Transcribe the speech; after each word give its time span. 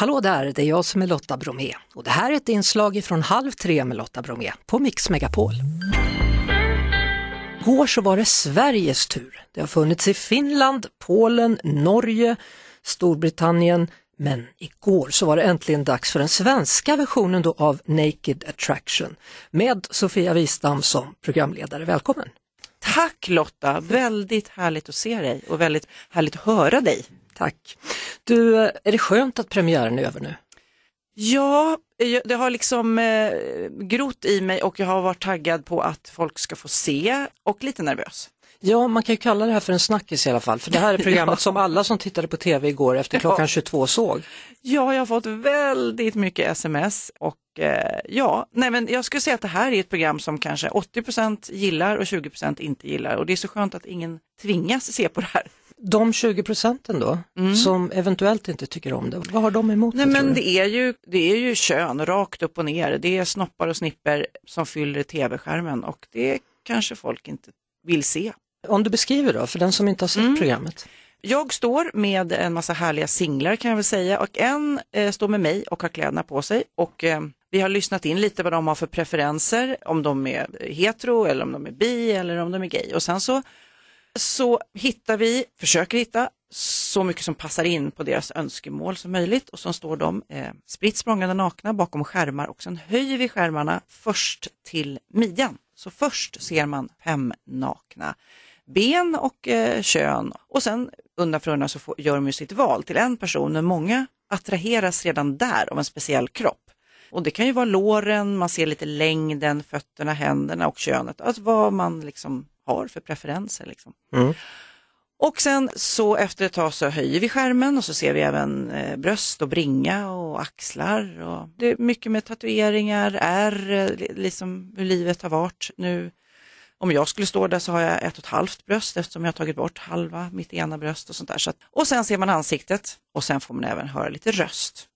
Hallå 0.00 0.20
där, 0.20 0.52
det 0.54 0.62
är 0.62 0.66
jag 0.66 0.84
som 0.84 1.02
är 1.02 1.06
Lotta 1.06 1.36
Bromé 1.36 1.74
och 1.94 2.04
det 2.04 2.10
här 2.10 2.32
är 2.32 2.36
ett 2.36 2.48
inslag 2.48 3.04
från 3.04 3.22
Halv 3.22 3.50
tre 3.50 3.84
med 3.84 3.96
Lotta 3.96 4.22
Bromé 4.22 4.52
på 4.66 4.78
Mix 4.78 5.10
Megapol. 5.10 5.52
Igår 7.60 7.86
så 7.86 8.00
var 8.00 8.16
det 8.16 8.24
Sveriges 8.24 9.06
tur. 9.06 9.44
Det 9.52 9.60
har 9.60 9.66
funnits 9.68 10.08
i 10.08 10.14
Finland, 10.14 10.86
Polen, 10.98 11.58
Norge, 11.64 12.36
Storbritannien, 12.82 13.90
men 14.18 14.46
igår 14.58 15.08
så 15.10 15.26
var 15.26 15.36
det 15.36 15.42
äntligen 15.42 15.84
dags 15.84 16.12
för 16.12 16.18
den 16.18 16.28
svenska 16.28 16.96
versionen 16.96 17.42
då 17.42 17.54
av 17.58 17.80
Naked 17.84 18.44
Attraction 18.48 19.16
med 19.50 19.86
Sofia 19.90 20.34
Wistam 20.34 20.82
som 20.82 21.14
programledare. 21.24 21.84
Välkommen! 21.84 22.28
Tack 22.78 23.28
Lotta, 23.28 23.80
väldigt 23.80 24.48
härligt 24.48 24.88
att 24.88 24.94
se 24.94 25.20
dig 25.20 25.42
och 25.48 25.60
väldigt 25.60 25.86
härligt 26.10 26.36
att 26.36 26.42
höra 26.42 26.80
dig. 26.80 27.04
Tack! 27.34 27.76
Du, 28.24 28.56
är 28.58 28.92
det 28.92 28.98
skönt 28.98 29.38
att 29.38 29.48
premiären 29.48 29.98
är 29.98 30.02
över 30.02 30.20
nu? 30.20 30.34
Ja, 31.14 31.78
det 32.24 32.34
har 32.34 32.50
liksom 32.50 32.98
eh, 32.98 33.32
grott 33.70 34.24
i 34.24 34.40
mig 34.40 34.62
och 34.62 34.80
jag 34.80 34.86
har 34.86 35.02
varit 35.02 35.22
taggad 35.22 35.64
på 35.64 35.80
att 35.80 36.08
folk 36.14 36.38
ska 36.38 36.56
få 36.56 36.68
se 36.68 37.26
och 37.44 37.64
lite 37.64 37.82
nervös. 37.82 38.30
Ja, 38.62 38.88
man 38.88 39.02
kan 39.02 39.12
ju 39.12 39.16
kalla 39.16 39.46
det 39.46 39.52
här 39.52 39.60
för 39.60 39.72
en 39.72 39.80
snackis 39.80 40.26
i 40.26 40.30
alla 40.30 40.40
fall, 40.40 40.58
för 40.58 40.70
det 40.70 40.78
här 40.78 40.94
är 40.94 40.98
programmet 41.02 41.32
ja. 41.32 41.36
som 41.36 41.56
alla 41.56 41.84
som 41.84 41.98
tittade 41.98 42.28
på 42.28 42.36
tv 42.36 42.68
igår 42.68 42.96
efter 42.96 43.18
klockan 43.18 43.42
ja. 43.42 43.46
22 43.46 43.86
såg. 43.86 44.22
Ja, 44.60 44.92
jag 44.94 45.00
har 45.00 45.06
fått 45.06 45.26
väldigt 45.26 46.14
mycket 46.14 46.50
sms 46.50 47.12
och 47.20 47.36
eh, 47.58 48.00
ja, 48.08 48.46
nej 48.52 48.70
men 48.70 48.88
jag 48.90 49.04
skulle 49.04 49.20
säga 49.20 49.34
att 49.34 49.40
det 49.40 49.48
här 49.48 49.72
är 49.72 49.80
ett 49.80 49.88
program 49.88 50.18
som 50.18 50.38
kanske 50.38 50.68
80% 50.68 51.52
gillar 51.52 51.96
och 51.96 52.04
20% 52.04 52.60
inte 52.60 52.88
gillar 52.88 53.16
och 53.16 53.26
det 53.26 53.32
är 53.32 53.36
så 53.36 53.48
skönt 53.48 53.74
att 53.74 53.86
ingen 53.86 54.18
tvingas 54.42 54.92
se 54.92 55.08
på 55.08 55.20
det 55.20 55.26
här. 55.26 55.42
De 55.82 56.12
20 56.12 56.42
procenten 56.42 57.00
då, 57.00 57.18
mm. 57.38 57.56
som 57.56 57.90
eventuellt 57.90 58.48
inte 58.48 58.66
tycker 58.66 58.92
om 58.92 59.10
det, 59.10 59.22
vad 59.32 59.42
har 59.42 59.50
de 59.50 59.70
emot 59.70 59.94
Nej, 59.94 60.06
det? 60.06 60.12
Men 60.12 60.34
det, 60.34 60.48
är 60.48 60.64
ju, 60.64 60.94
det 61.06 61.32
är 61.32 61.36
ju 61.36 61.54
kön 61.54 62.06
rakt 62.06 62.42
upp 62.42 62.58
och 62.58 62.64
ner, 62.64 62.98
det 62.98 63.18
är 63.18 63.24
snoppar 63.24 63.68
och 63.68 63.76
snipper 63.76 64.26
som 64.46 64.66
fyller 64.66 65.02
tv-skärmen 65.02 65.84
och 65.84 66.06
det 66.12 66.38
kanske 66.62 66.96
folk 66.96 67.28
inte 67.28 67.50
vill 67.86 68.04
se. 68.04 68.32
Om 68.68 68.82
du 68.82 68.90
beskriver 68.90 69.32
då, 69.32 69.46
för 69.46 69.58
den 69.58 69.72
som 69.72 69.88
inte 69.88 70.04
har 70.04 70.08
sett 70.08 70.22
mm. 70.22 70.36
programmet. 70.36 70.88
Jag 71.20 71.52
står 71.52 71.90
med 71.94 72.32
en 72.32 72.52
massa 72.52 72.72
härliga 72.72 73.06
singlar 73.06 73.56
kan 73.56 73.68
jag 73.68 73.76
väl 73.76 73.84
säga 73.84 74.20
och 74.20 74.38
en 74.38 74.80
eh, 74.92 75.10
står 75.10 75.28
med 75.28 75.40
mig 75.40 75.64
och 75.70 75.82
har 75.82 75.88
kläderna 75.88 76.22
på 76.22 76.42
sig 76.42 76.64
och 76.74 77.04
eh, 77.04 77.20
vi 77.50 77.60
har 77.60 77.68
lyssnat 77.68 78.04
in 78.04 78.20
lite 78.20 78.42
vad 78.42 78.52
de 78.52 78.66
har 78.66 78.74
för 78.74 78.86
preferenser, 78.86 79.76
om 79.86 80.02
de 80.02 80.26
är 80.26 80.46
hetero 80.60 81.24
eller 81.24 81.42
om 81.42 81.52
de 81.52 81.66
är 81.66 81.70
bi 81.70 82.12
eller 82.12 82.36
om 82.36 82.50
de 82.50 82.62
är 82.62 82.66
gay 82.66 82.92
och 82.94 83.02
sen 83.02 83.20
så 83.20 83.42
så 84.18 84.60
hittar 84.74 85.16
vi, 85.16 85.44
försöker 85.60 85.98
hitta 85.98 86.30
så 86.52 87.04
mycket 87.04 87.24
som 87.24 87.34
passar 87.34 87.64
in 87.64 87.90
på 87.90 88.02
deras 88.02 88.32
önskemål 88.34 88.96
som 88.96 89.12
möjligt 89.12 89.48
och 89.48 89.58
så 89.58 89.72
står 89.72 89.96
de 89.96 90.22
eh, 90.28 90.50
spritt 90.66 90.96
språngande 90.96 91.34
nakna 91.34 91.72
bakom 91.72 92.04
skärmar 92.04 92.46
och 92.46 92.62
sen 92.62 92.76
höjer 92.76 93.18
vi 93.18 93.28
skärmarna 93.28 93.80
först 93.88 94.48
till 94.64 94.98
midjan. 95.14 95.58
Så 95.74 95.90
först 95.90 96.42
ser 96.42 96.66
man 96.66 96.88
fem 97.04 97.32
nakna 97.46 98.14
ben 98.66 99.14
och 99.14 99.48
eh, 99.48 99.82
kön 99.82 100.32
och 100.48 100.62
sen 100.62 100.90
undan 101.16 101.40
för 101.40 101.50
undan 101.50 101.68
så 101.68 101.78
får, 101.78 102.00
gör 102.00 102.14
de 102.14 102.26
ju 102.26 102.32
sitt 102.32 102.52
val 102.52 102.82
till 102.82 102.96
en 102.96 103.16
person, 103.16 103.52
men 103.52 103.64
många 103.64 104.06
attraheras 104.30 105.04
redan 105.04 105.36
där 105.36 105.72
av 105.72 105.78
en 105.78 105.84
speciell 105.84 106.28
kropp. 106.28 106.70
Och 107.10 107.22
det 107.22 107.30
kan 107.30 107.46
ju 107.46 107.52
vara 107.52 107.64
låren, 107.64 108.36
man 108.36 108.48
ser 108.48 108.66
lite 108.66 108.86
längden, 108.86 109.62
fötterna, 109.62 110.12
händerna 110.12 110.68
och 110.68 110.78
könet, 110.78 111.20
alltså 111.20 111.42
vad 111.42 111.72
man 111.72 112.00
liksom 112.00 112.46
har 112.70 112.86
för 112.88 113.00
preferenser. 113.00 113.66
Liksom. 113.66 113.92
Mm. 114.14 114.34
Och 115.18 115.40
sen 115.40 115.70
så 115.76 116.16
efter 116.16 116.46
ett 116.46 116.52
tag 116.52 116.74
så 116.74 116.88
höjer 116.88 117.20
vi 117.20 117.28
skärmen 117.28 117.78
och 117.78 117.84
så 117.84 117.94
ser 117.94 118.14
vi 118.14 118.20
även 118.20 118.70
eh, 118.70 118.96
bröst 118.96 119.42
och 119.42 119.48
bringa 119.48 120.10
och 120.10 120.40
axlar. 120.40 121.20
Och 121.20 121.48
det 121.56 121.66
är 121.66 121.76
mycket 121.78 122.12
med 122.12 122.24
tatueringar, 122.24 123.18
är 123.20 123.52
liksom 124.16 124.74
hur 124.76 124.84
livet 124.84 125.22
har 125.22 125.30
varit. 125.30 125.70
Nu, 125.76 126.10
om 126.78 126.92
jag 126.92 127.08
skulle 127.08 127.26
stå 127.26 127.46
där 127.46 127.58
så 127.58 127.72
har 127.72 127.80
jag 127.80 128.02
ett 128.02 128.12
och 128.12 128.24
ett 128.24 128.30
halvt 128.30 128.66
bröst 128.66 128.96
eftersom 128.96 129.24
jag 129.24 129.28
har 129.28 129.32
tagit 129.32 129.56
bort 129.56 129.78
halva 129.78 130.30
mitt 130.32 130.52
ena 130.52 130.78
bröst 130.78 131.10
och 131.10 131.16
sånt 131.16 131.28
där. 131.28 131.38
Så 131.38 131.50
att, 131.50 131.56
och 131.70 131.86
sen 131.86 132.04
ser 132.04 132.18
man 132.18 132.28
ansiktet 132.28 132.98
och 133.14 133.24
sen 133.24 133.40
får 133.40 133.54
man 133.54 133.64
även 133.64 133.88
höra 133.88 134.08
lite 134.08 134.30
röst. 134.30 134.89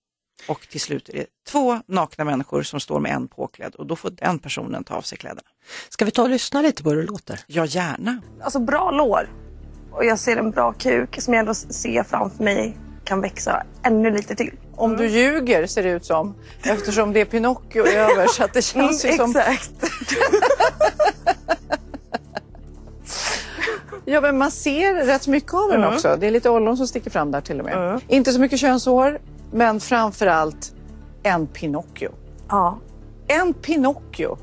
Och 0.47 0.67
till 0.69 0.81
slut 0.81 1.09
är 1.09 1.13
det 1.13 1.25
två 1.47 1.79
nakna 1.87 2.23
människor 2.23 2.63
som 2.63 2.79
står 2.79 2.99
med 2.99 3.11
en 3.11 3.27
påklädd 3.27 3.75
och 3.75 3.85
då 3.85 3.95
får 3.95 4.09
den 4.09 4.39
personen 4.39 4.83
ta 4.83 4.95
av 4.95 5.01
sig 5.01 5.17
kläderna. 5.17 5.47
Ska 5.89 6.05
vi 6.05 6.11
ta 6.11 6.21
och 6.21 6.29
lyssna 6.29 6.61
lite 6.61 6.83
på 6.83 6.89
hur 6.89 6.97
det 6.97 7.03
låter? 7.03 7.39
Ja, 7.47 7.65
gärna. 7.65 8.21
Alltså 8.41 8.59
bra 8.59 8.91
lår 8.91 9.29
och 9.91 10.05
jag 10.05 10.19
ser 10.19 10.37
en 10.37 10.51
bra 10.51 10.73
kuk 10.73 11.21
som 11.21 11.33
jag 11.33 11.39
ändå 11.39 11.53
ser 11.53 12.03
framför 12.03 12.43
mig 12.43 12.77
kan 13.03 13.21
växa 13.21 13.63
ännu 13.83 14.11
lite 14.11 14.35
till. 14.35 14.51
Om 14.75 14.93
mm. 14.93 15.01
du 15.01 15.09
ljuger 15.09 15.67
ser 15.67 15.83
det 15.83 15.89
ut 15.89 16.05
som 16.05 16.35
eftersom 16.63 17.13
det 17.13 17.21
är 17.21 17.25
Pinocchio 17.25 17.87
över 17.87 18.27
så 18.27 18.43
att 18.43 18.53
det 18.53 18.61
känns 18.61 19.05
mm, 19.05 19.13
ju 19.13 19.17
som... 19.17 19.35
Exakt. 19.35 19.71
Ja, 24.07 24.21
men 24.21 24.37
man 24.37 24.51
ser 24.51 25.05
rätt 25.05 25.27
mycket 25.27 25.53
av 25.53 25.69
den 25.69 25.83
mm. 25.83 25.93
också. 25.93 26.17
Det 26.19 26.27
är 26.27 26.31
lite 26.31 26.49
ollon 26.49 26.77
som 26.77 26.87
sticker 26.87 27.09
fram 27.09 27.31
där 27.31 27.41
till 27.41 27.59
och 27.59 27.65
med. 27.65 27.89
Mm. 27.89 28.01
Inte 28.07 28.31
så 28.31 28.39
mycket 28.39 28.59
könshår, 28.59 29.19
men 29.51 29.79
framförallt 29.79 30.75
en 31.23 31.47
Pinocchio. 31.47 32.11
Ja. 32.49 32.79
En 33.27 33.53
Pinocchio. 33.53 34.37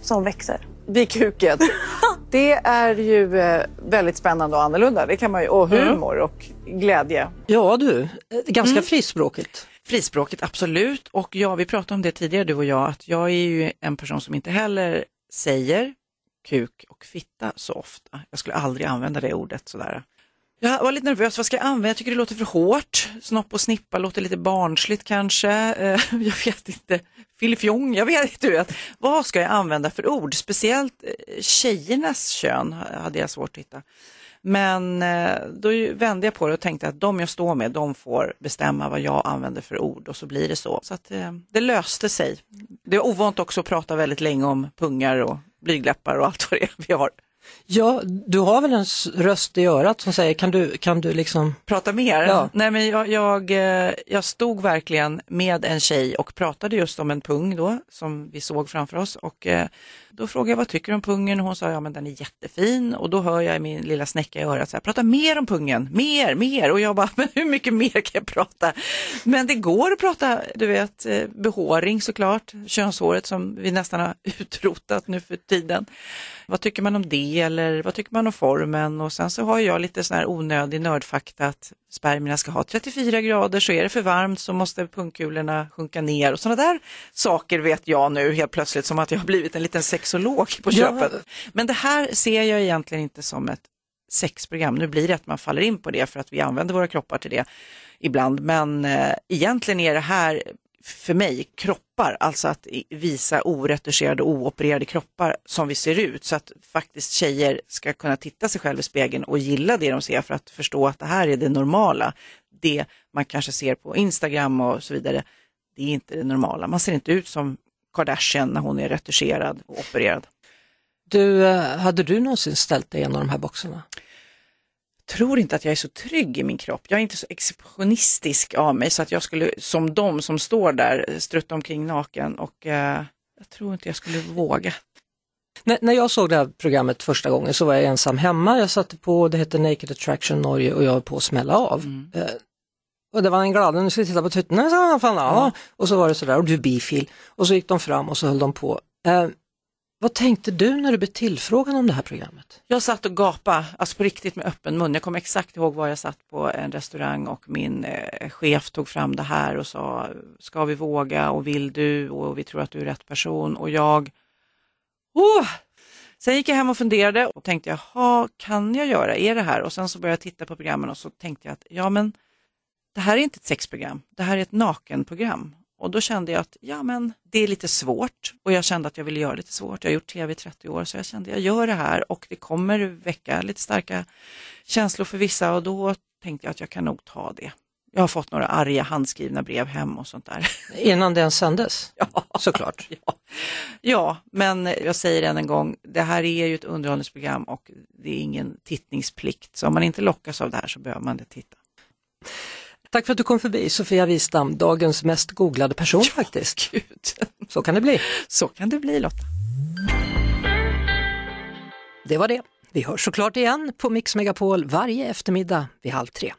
Som 0.00 0.24
växer. 0.24 0.66
Vid 0.86 1.10
kuken. 1.10 1.58
det 2.30 2.52
är 2.52 2.94
ju 2.94 3.38
eh, 3.38 3.62
väldigt 3.88 4.16
spännande 4.16 4.56
och 4.56 4.62
annorlunda. 4.62 5.06
Det 5.06 5.16
kan 5.16 5.30
man 5.30 5.42
ju, 5.42 5.48
och 5.48 5.68
humor 5.68 6.12
mm. 6.12 6.24
och 6.24 6.46
glädje. 6.66 7.28
Ja 7.46 7.76
du, 7.76 8.00
eh, 8.00 8.08
ganska 8.46 8.72
mm. 8.72 8.82
frispråkigt. 8.82 9.66
Frispråkigt, 9.86 10.42
absolut. 10.42 11.08
Och 11.08 11.36
ja, 11.36 11.54
vi 11.54 11.64
pratade 11.64 11.94
om 11.94 12.02
det 12.02 12.12
tidigare 12.12 12.44
du 12.44 12.54
och 12.54 12.64
jag, 12.64 12.88
att 12.88 13.08
jag 13.08 13.24
är 13.24 13.34
ju 13.34 13.72
en 13.80 13.96
person 13.96 14.20
som 14.20 14.34
inte 14.34 14.50
heller 14.50 15.04
säger 15.32 15.94
kuk 16.48 16.84
och 16.88 17.04
fitta 17.04 17.52
så 17.56 17.72
ofta. 17.72 18.20
Jag 18.30 18.38
skulle 18.38 18.54
aldrig 18.54 18.86
använda 18.86 19.20
det 19.20 19.34
ordet 19.34 19.68
sådär. 19.68 20.02
Jag 20.60 20.82
var 20.82 20.92
lite 20.92 21.04
nervös, 21.06 21.36
vad 21.36 21.46
ska 21.46 21.56
jag 21.56 21.66
använda? 21.66 21.88
Jag 21.88 21.96
tycker 21.96 22.10
det 22.10 22.16
låter 22.16 22.34
för 22.34 22.44
hårt. 22.44 23.10
Snopp 23.22 23.52
och 23.52 23.60
snippa 23.60 23.98
låter 23.98 24.22
lite 24.22 24.36
barnsligt 24.36 25.04
kanske. 25.04 25.50
Eh, 25.50 26.00
jag 26.10 26.44
vet 26.44 26.68
inte. 26.68 27.00
Filifjong, 27.40 27.94
jag 27.94 28.06
vet 28.06 28.44
inte. 28.44 28.64
Vad 28.98 29.26
ska 29.26 29.40
jag 29.40 29.50
använda 29.50 29.90
för 29.90 30.06
ord? 30.06 30.34
Speciellt 30.34 31.04
eh, 31.04 31.40
tjejernas 31.40 32.28
kön 32.28 32.72
hade 32.72 33.18
jag 33.18 33.30
svårt 33.30 33.50
att 33.50 33.58
hitta. 33.58 33.82
Men 34.42 35.02
eh, 35.02 35.38
då 35.52 35.68
vände 35.94 36.26
jag 36.26 36.34
på 36.34 36.46
det 36.46 36.54
och 36.54 36.60
tänkte 36.60 36.88
att 36.88 37.00
de 37.00 37.20
jag 37.20 37.28
står 37.28 37.54
med, 37.54 37.70
de 37.70 37.94
får 37.94 38.34
bestämma 38.38 38.88
vad 38.88 39.00
jag 39.00 39.22
använder 39.24 39.62
för 39.62 39.78
ord 39.78 40.08
och 40.08 40.16
så 40.16 40.26
blir 40.26 40.48
det 40.48 40.56
så. 40.56 40.80
Så 40.82 40.94
att 40.94 41.12
det 41.50 41.60
löste 41.60 42.08
sig. 42.08 42.38
Det 42.84 42.96
är 42.96 43.06
ovant 43.06 43.38
också 43.38 43.60
att 43.60 43.66
prata 43.66 43.96
väldigt 43.96 44.20
länge 44.20 44.44
om 44.44 44.68
pungar 44.76 45.16
och 45.16 45.36
blygläppar 45.62 46.18
och 46.18 46.26
allt 46.26 46.50
vad 46.50 46.60
det 46.60 46.64
är 46.64 46.70
vi 46.88 46.94
har. 46.94 47.10
Ja, 47.66 48.02
du 48.04 48.38
har 48.38 48.60
väl 48.60 48.72
en 48.72 48.84
röst 49.24 49.58
i 49.58 49.66
örat 49.66 50.00
som 50.00 50.12
säger, 50.12 50.34
kan 50.34 50.50
du, 50.50 50.76
kan 50.76 51.00
du 51.00 51.12
liksom... 51.12 51.54
Prata 51.66 51.92
mer? 51.92 52.22
Ja. 52.22 52.48
Nej 52.52 52.70
men 52.70 52.88
jag, 52.88 53.08
jag, 53.08 53.50
eh, 53.50 53.94
jag 54.06 54.24
stod 54.24 54.62
verkligen 54.62 55.20
med 55.26 55.64
en 55.64 55.80
tjej 55.80 56.14
och 56.16 56.34
pratade 56.34 56.76
just 56.76 56.98
om 56.98 57.10
en 57.10 57.20
pung 57.20 57.56
då, 57.56 57.78
som 57.88 58.30
vi 58.30 58.40
såg 58.40 58.68
framför 58.68 58.96
oss. 58.96 59.16
Och 59.16 59.46
eh, 59.46 59.66
då 60.16 60.26
frågade 60.26 60.50
jag 60.50 60.56
vad 60.56 60.68
tycker 60.68 60.92
du 60.92 60.94
om 60.94 61.02
pungen 61.02 61.40
och 61.40 61.46
hon 61.46 61.56
sa 61.56 61.70
ja 61.70 61.80
men 61.80 61.92
den 61.92 62.06
är 62.06 62.20
jättefin 62.20 62.94
och 62.94 63.10
då 63.10 63.20
hör 63.20 63.40
jag 63.40 63.56
i 63.56 63.58
min 63.58 63.82
lilla 63.82 64.06
snäcka 64.06 64.40
i 64.40 64.42
örat 64.42 64.70
så 64.70 64.76
här, 64.76 64.80
prata 64.80 65.02
mer 65.02 65.38
om 65.38 65.46
pungen, 65.46 65.88
mer, 65.92 66.34
mer 66.34 66.70
och 66.72 66.80
jag 66.80 66.96
bara, 66.96 67.10
men 67.16 67.28
hur 67.34 67.44
mycket 67.44 67.74
mer 67.74 67.88
kan 67.90 68.10
jag 68.12 68.26
prata? 68.26 68.72
Men 69.24 69.46
det 69.46 69.54
går 69.54 69.92
att 69.92 69.98
prata, 69.98 70.40
du 70.54 70.66
vet, 70.66 71.06
eh, 71.06 71.22
behåring 71.28 72.00
såklart, 72.00 72.52
könshåret 72.66 73.26
som 73.26 73.56
vi 73.56 73.70
nästan 73.70 74.00
har 74.00 74.14
utrotat 74.38 75.08
nu 75.08 75.20
för 75.20 75.36
tiden. 75.36 75.86
Vad 76.48 76.60
tycker 76.60 76.82
man 76.82 76.96
om 76.96 77.08
det 77.08 77.40
eller 77.40 77.82
vad 77.82 77.94
tycker 77.94 78.12
man 78.12 78.26
om 78.26 78.32
formen? 78.32 79.00
Och 79.00 79.12
sen 79.12 79.30
så 79.30 79.44
har 79.44 79.58
jag 79.58 79.80
lite 79.80 80.04
sån 80.04 80.16
här 80.16 80.26
onödig 80.26 80.80
nördfakta 80.80 81.46
att 81.46 81.72
spermierna 81.90 82.36
ska 82.36 82.50
ha 82.50 82.64
34 82.64 83.20
grader, 83.20 83.60
så 83.60 83.72
är 83.72 83.82
det 83.82 83.88
för 83.88 84.02
varmt 84.02 84.40
så 84.40 84.52
måste 84.52 84.86
pungkulorna 84.86 85.66
sjunka 85.70 86.00
ner 86.00 86.32
och 86.32 86.40
sådana 86.40 86.62
där 86.62 86.78
saker 87.12 87.58
vet 87.58 87.88
jag 87.88 88.12
nu 88.12 88.32
helt 88.32 88.50
plötsligt 88.50 88.86
som 88.86 88.98
att 88.98 89.10
jag 89.10 89.18
har 89.18 89.26
blivit 89.26 89.56
en 89.56 89.62
liten 89.62 89.82
sexolog 89.82 90.48
på 90.62 90.70
köpet. 90.70 91.12
Ja. 91.12 91.18
Men 91.52 91.66
det 91.66 91.72
här 91.72 92.08
ser 92.12 92.42
jag 92.42 92.60
egentligen 92.60 93.02
inte 93.02 93.22
som 93.22 93.48
ett 93.48 93.62
sexprogram. 94.08 94.74
Nu 94.74 94.86
blir 94.86 95.08
det 95.08 95.14
att 95.14 95.26
man 95.26 95.38
faller 95.38 95.62
in 95.62 95.78
på 95.78 95.90
det 95.90 96.06
för 96.06 96.20
att 96.20 96.32
vi 96.32 96.40
använder 96.40 96.74
våra 96.74 96.86
kroppar 96.86 97.18
till 97.18 97.30
det 97.30 97.44
ibland, 97.98 98.40
men 98.40 98.84
eh, 98.84 99.14
egentligen 99.28 99.80
är 99.80 99.94
det 99.94 100.00
här 100.00 100.42
för 100.86 101.14
mig 101.14 101.44
kroppar, 101.54 102.16
alltså 102.20 102.48
att 102.48 102.66
visa 102.90 103.42
oretuscherade 103.44 104.22
och 104.22 104.30
oopererade 104.30 104.84
kroppar 104.84 105.36
som 105.44 105.68
vi 105.68 105.74
ser 105.74 105.98
ut 105.98 106.24
så 106.24 106.36
att 106.36 106.52
faktiskt 106.62 107.12
tjejer 107.12 107.60
ska 107.68 107.92
kunna 107.92 108.16
titta 108.16 108.48
sig 108.48 108.60
själva 108.60 108.80
i 108.80 108.82
spegeln 108.82 109.24
och 109.24 109.38
gilla 109.38 109.76
det 109.76 109.90
de 109.90 110.02
ser 110.02 110.22
för 110.22 110.34
att 110.34 110.50
förstå 110.50 110.86
att 110.86 110.98
det 110.98 111.06
här 111.06 111.28
är 111.28 111.36
det 111.36 111.48
normala. 111.48 112.14
Det 112.60 112.84
man 113.14 113.24
kanske 113.24 113.52
ser 113.52 113.74
på 113.74 113.96
Instagram 113.96 114.60
och 114.60 114.82
så 114.82 114.94
vidare, 114.94 115.24
det 115.76 115.82
är 115.82 115.88
inte 115.88 116.16
det 116.16 116.24
normala. 116.24 116.66
Man 116.66 116.80
ser 116.80 116.92
inte 116.92 117.12
ut 117.12 117.28
som 117.28 117.56
Kardashian 117.94 118.48
när 118.48 118.60
hon 118.60 118.78
är 118.78 118.88
retuscherad 118.88 119.62
och 119.66 119.78
opererad. 119.78 120.26
Du, 121.10 121.46
eh, 121.46 121.78
hade 121.78 122.02
du 122.02 122.20
någonsin 122.20 122.56
ställt 122.56 122.90
dig 122.90 123.00
i 123.00 123.04
en 123.04 123.14
av 123.14 123.20
de 123.20 123.28
här 123.28 123.38
boxarna? 123.38 123.82
Tror 125.06 125.38
inte 125.38 125.56
att 125.56 125.64
jag 125.64 125.72
är 125.72 125.76
så 125.76 125.88
trygg 125.88 126.38
i 126.38 126.42
min 126.42 126.58
kropp. 126.58 126.82
Jag 126.88 126.98
är 126.98 127.02
inte 127.02 127.16
så 127.16 127.26
exhibitionistisk 127.30 128.54
av 128.54 128.74
mig 128.74 128.90
så 128.90 129.02
att 129.02 129.12
jag 129.12 129.22
skulle, 129.22 129.50
som 129.58 129.94
de 129.94 130.22
som 130.22 130.38
står 130.38 130.72
där, 130.72 131.16
strutta 131.18 131.54
omkring 131.54 131.86
naken 131.86 132.38
och 132.38 132.66
eh, 132.66 133.04
jag 133.38 133.50
tror 133.50 133.72
inte 133.72 133.88
jag 133.88 133.96
skulle 133.96 134.18
våga. 134.18 134.72
När, 135.64 135.78
när 135.82 135.92
jag 135.92 136.10
såg 136.10 136.28
det 136.28 136.36
här 136.36 136.46
programmet 136.46 137.02
första 137.02 137.30
gången 137.30 137.54
så 137.54 137.64
var 137.64 137.74
jag 137.74 137.84
ensam 137.84 138.18
hemma. 138.18 138.58
Jag 138.58 138.70
satte 138.70 138.96
på, 138.96 139.28
det 139.28 139.38
hette 139.38 139.58
Naked 139.58 139.90
Attraction 139.90 140.42
Norge 140.42 140.74
och 140.74 140.84
jag 140.84 140.92
var 140.92 141.00
på 141.00 141.16
att 141.16 141.22
smälla 141.22 141.56
av. 141.56 141.80
Mm. 141.80 142.10
Eh, 142.14 142.30
och 143.14 143.22
det 143.22 143.30
var 143.30 143.42
en 143.42 143.52
glad, 143.52 143.74
nu 143.74 143.90
ska 143.90 144.00
vi 144.00 144.06
titta 144.06 144.22
på 144.22 144.30
tuttarna, 144.30 144.70
sa 144.70 144.90
han, 144.90 145.00
fan, 145.00 145.16
ja. 145.16 145.52
och 145.76 145.88
så 145.88 145.96
var 145.96 146.08
det 146.08 146.14
sådär, 146.14 146.36
och 146.36 146.44
du 146.44 146.58
bifil. 146.58 147.10
Och 147.26 147.46
så 147.46 147.54
gick 147.54 147.68
de 147.68 147.80
fram 147.80 148.08
och 148.08 148.18
så 148.18 148.26
höll 148.26 148.38
de 148.38 148.52
på. 148.52 148.80
Eh, 149.06 149.28
vad 149.98 150.14
tänkte 150.14 150.50
du 150.50 150.76
när 150.76 150.92
du 150.92 150.98
blev 150.98 151.06
tillfrågad 151.06 151.76
om 151.76 151.86
det 151.86 151.92
här 151.92 152.02
programmet? 152.02 152.62
Jag 152.66 152.82
satt 152.82 153.06
och 153.06 153.16
gapade, 153.16 153.64
alltså 153.78 153.96
på 153.96 154.02
riktigt 154.02 154.36
med 154.36 154.46
öppen 154.46 154.78
mun. 154.78 154.94
Jag 154.94 155.02
kommer 155.02 155.18
exakt 155.18 155.56
ihåg 155.56 155.74
var 155.74 155.88
jag 155.88 155.98
satt 155.98 156.28
på 156.30 156.50
en 156.52 156.72
restaurang 156.72 157.26
och 157.26 157.48
min 157.48 157.84
eh, 157.84 158.30
chef 158.30 158.70
tog 158.70 158.88
fram 158.88 159.16
det 159.16 159.22
här 159.22 159.56
och 159.56 159.66
sa, 159.66 160.08
ska 160.38 160.64
vi 160.64 160.74
våga 160.74 161.30
och 161.30 161.46
vill 161.46 161.72
du 161.72 162.10
och 162.10 162.38
vi 162.38 162.44
tror 162.44 162.60
att 162.60 162.70
du 162.70 162.80
är 162.80 162.84
rätt 162.84 163.06
person 163.06 163.56
och 163.56 163.70
jag, 163.70 164.10
oh! 165.14 165.46
Sen 166.18 166.36
gick 166.36 166.48
jag 166.48 166.56
hem 166.56 166.70
och 166.70 166.76
funderade 166.76 167.26
och 167.26 167.44
tänkte, 167.44 167.70
jaha, 167.70 168.28
kan 168.36 168.74
jag 168.74 168.86
göra, 168.86 169.16
är 169.16 169.34
det 169.34 169.42
här? 169.42 169.62
Och 169.62 169.72
sen 169.72 169.88
så 169.88 169.98
började 169.98 170.12
jag 170.12 170.20
titta 170.20 170.46
på 170.46 170.56
programmen 170.56 170.90
och 170.90 170.98
så 170.98 171.10
tänkte 171.10 171.48
jag 171.48 171.52
att, 171.52 171.66
ja 171.70 171.90
men 171.90 172.12
det 172.94 173.00
här 173.00 173.16
är 173.16 173.20
inte 173.20 173.36
ett 173.36 173.46
sexprogram, 173.46 174.02
det 174.16 174.22
här 174.22 174.36
är 174.36 174.42
ett 174.42 174.52
nakenprogram. 174.52 175.54
Och 175.78 175.90
då 175.90 176.00
kände 176.00 176.32
jag 176.32 176.40
att 176.40 176.56
ja, 176.60 176.82
men 176.82 177.12
det 177.22 177.38
är 177.38 177.48
lite 177.48 177.68
svårt 177.68 178.34
och 178.44 178.52
jag 178.52 178.64
kände 178.64 178.86
att 178.88 178.96
jag 178.98 179.04
ville 179.04 179.20
göra 179.20 179.34
lite 179.34 179.52
svårt. 179.52 179.84
Jag 179.84 179.90
har 179.90 179.94
gjort 179.94 180.06
tv 180.06 180.32
i 180.32 180.34
30 180.34 180.68
år 180.68 180.84
så 180.84 180.96
jag 180.96 181.04
kände 181.06 181.30
att 181.30 181.36
jag 181.36 181.44
gör 181.44 181.66
det 181.66 181.72
här 181.74 182.12
och 182.12 182.26
det 182.30 182.36
kommer 182.36 182.78
väcka 182.78 183.42
lite 183.42 183.60
starka 183.60 184.04
känslor 184.64 185.04
för 185.04 185.18
vissa 185.18 185.52
och 185.54 185.62
då 185.62 185.94
tänkte 186.22 186.46
jag 186.46 186.50
att 186.50 186.60
jag 186.60 186.70
kan 186.70 186.84
nog 186.84 187.04
ta 187.04 187.32
det. 187.32 187.52
Jag 187.92 188.00
har 188.02 188.08
fått 188.08 188.32
några 188.32 188.46
arga 188.46 188.82
handskrivna 188.82 189.42
brev 189.42 189.66
hem 189.66 189.98
och 189.98 190.06
sånt 190.06 190.24
där. 190.26 190.48
Innan 190.78 191.14
det 191.14 191.20
ens 191.20 191.36
sändes, 191.36 191.92
Ja. 191.96 192.24
såklart. 192.38 192.88
Ja. 193.06 193.14
ja, 193.80 194.16
men 194.32 194.66
jag 194.66 194.96
säger 194.96 195.22
än 195.22 195.36
en 195.36 195.46
gång, 195.46 195.76
det 195.82 196.02
här 196.02 196.22
är 196.22 196.46
ju 196.46 196.54
ett 196.54 196.64
underhållningsprogram 196.64 197.42
och 197.44 197.70
det 197.98 198.10
är 198.10 198.18
ingen 198.18 198.56
tittningsplikt. 198.64 199.56
Så 199.56 199.66
om 199.66 199.74
man 199.74 199.82
inte 199.82 200.00
lockas 200.02 200.40
av 200.40 200.50
det 200.50 200.56
här 200.56 200.66
så 200.66 200.78
behöver 200.78 201.00
man 201.02 201.12
inte 201.20 201.24
titta. 201.24 201.56
Tack 202.96 203.06
för 203.06 203.12
att 203.12 203.18
du 203.18 203.24
kom 203.24 203.40
förbi 203.40 203.70
Sofia 203.70 204.06
Wistam, 204.06 204.58
dagens 204.58 205.04
mest 205.04 205.30
googlade 205.30 205.74
person 205.74 206.04
faktiskt. 206.04 206.70
Gud. 206.70 206.82
Så 207.48 207.62
kan 207.62 207.74
det 207.74 207.80
bli. 207.80 207.98
Så 208.28 208.48
kan 208.48 208.68
det 208.68 208.78
bli 208.78 209.00
Lotta. 209.00 209.16
Det 212.08 212.18
var 212.18 212.28
det. 212.28 212.42
Vi 212.72 212.82
hörs 212.82 213.04
såklart 213.04 213.36
igen 213.36 213.72
på 213.78 213.90
Mix 213.90 214.16
Megapol 214.16 214.64
varje 214.64 215.10
eftermiddag 215.10 215.66
vid 215.82 215.92
halv 215.92 216.06
tre. 216.06 216.32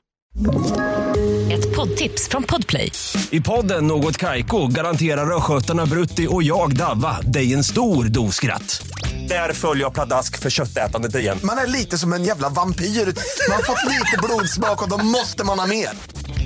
Ett 1.51 1.75
poddtips 1.75 2.29
från 2.29 2.43
Podplay. 2.43 2.91
I 3.31 3.41
podden 3.41 3.87
Något 3.87 4.17
Kaiko 4.17 4.67
garanterar 4.67 5.37
östgötarna 5.37 5.85
Brutti 5.85 6.27
och 6.29 6.43
jag, 6.43 6.75
Davva, 6.75 7.21
dig 7.21 7.53
en 7.53 7.63
stor 7.63 8.05
dos 8.05 8.35
skratt. 8.35 8.87
Där 9.27 9.53
följer 9.53 9.83
jag 9.83 9.93
pladask 9.93 10.39
för 10.39 10.49
köttätandet 10.49 11.15
igen. 11.15 11.39
Man 11.43 11.57
är 11.57 11.67
lite 11.67 11.97
som 11.97 12.13
en 12.13 12.23
jävla 12.23 12.49
vampyr. 12.49 12.85
Man 12.85 13.55
har 13.55 13.63
fått 13.63 13.91
lite 13.91 14.17
blodsmak 14.23 14.83
och 14.83 14.89
då 14.89 14.97
måste 14.97 15.43
man 15.43 15.59
ha 15.59 15.67
mer. 15.67 15.89